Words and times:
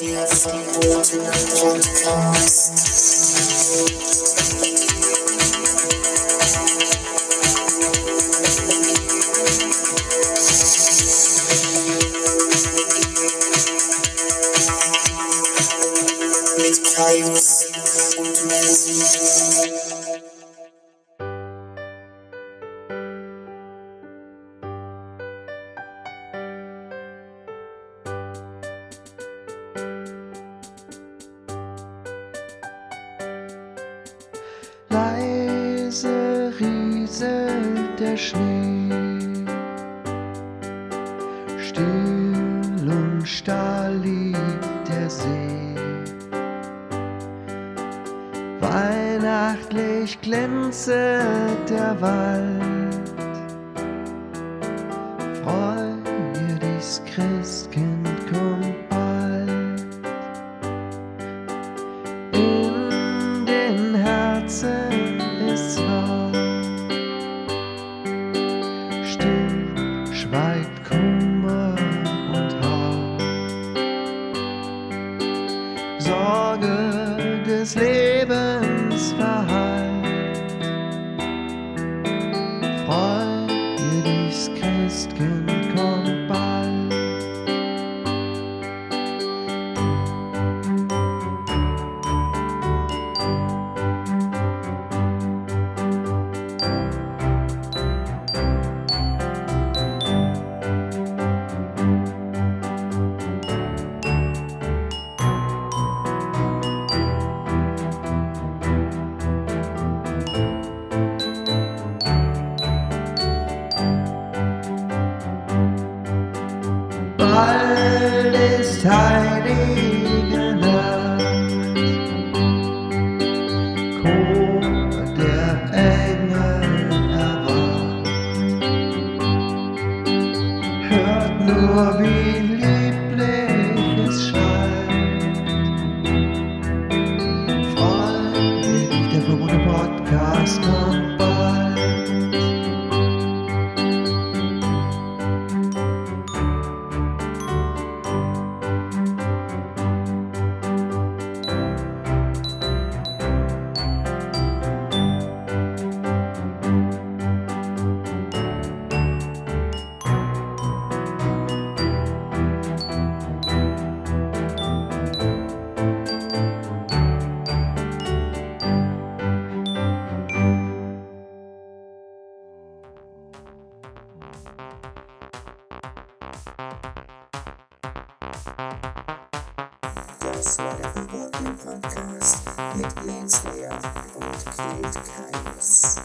Mit 0.00 0.16
Kaius 16.94 17.66
und 18.16 18.46
Melvin. 18.46 19.89
Leise 34.88 36.52
rieselt 36.58 37.98
der 37.98 38.16
Schnee, 38.16 39.44
still 41.58 42.88
und 42.88 43.22
starr 43.24 43.90
liegt 43.90 44.88
der 44.88 45.08
See. 45.08 45.74
Weihnachtlich 48.60 50.20
glänzet 50.20 51.68
der 51.68 52.00
Wald, 52.00 53.10
freu 55.42 55.92
dir 56.34 56.58
dies 56.60 57.02
Sorge 76.00 76.60
des 77.44 77.74
Lebens 77.74 77.99
Bald 117.40 118.34
ist 118.60 118.84
heilige 118.84 120.44
der 125.18 125.52
Engel. 125.72 126.60
Hört 130.90 131.36
nur, 131.46 132.19
Landslayer 180.42 180.90
Verbotenen 180.94 181.54
Podcast 181.58 182.46
mit 182.74 182.86
Landslayer 183.04 183.78
und 184.14 184.56
Killed 184.56 184.98
Kindness. 185.04 186.00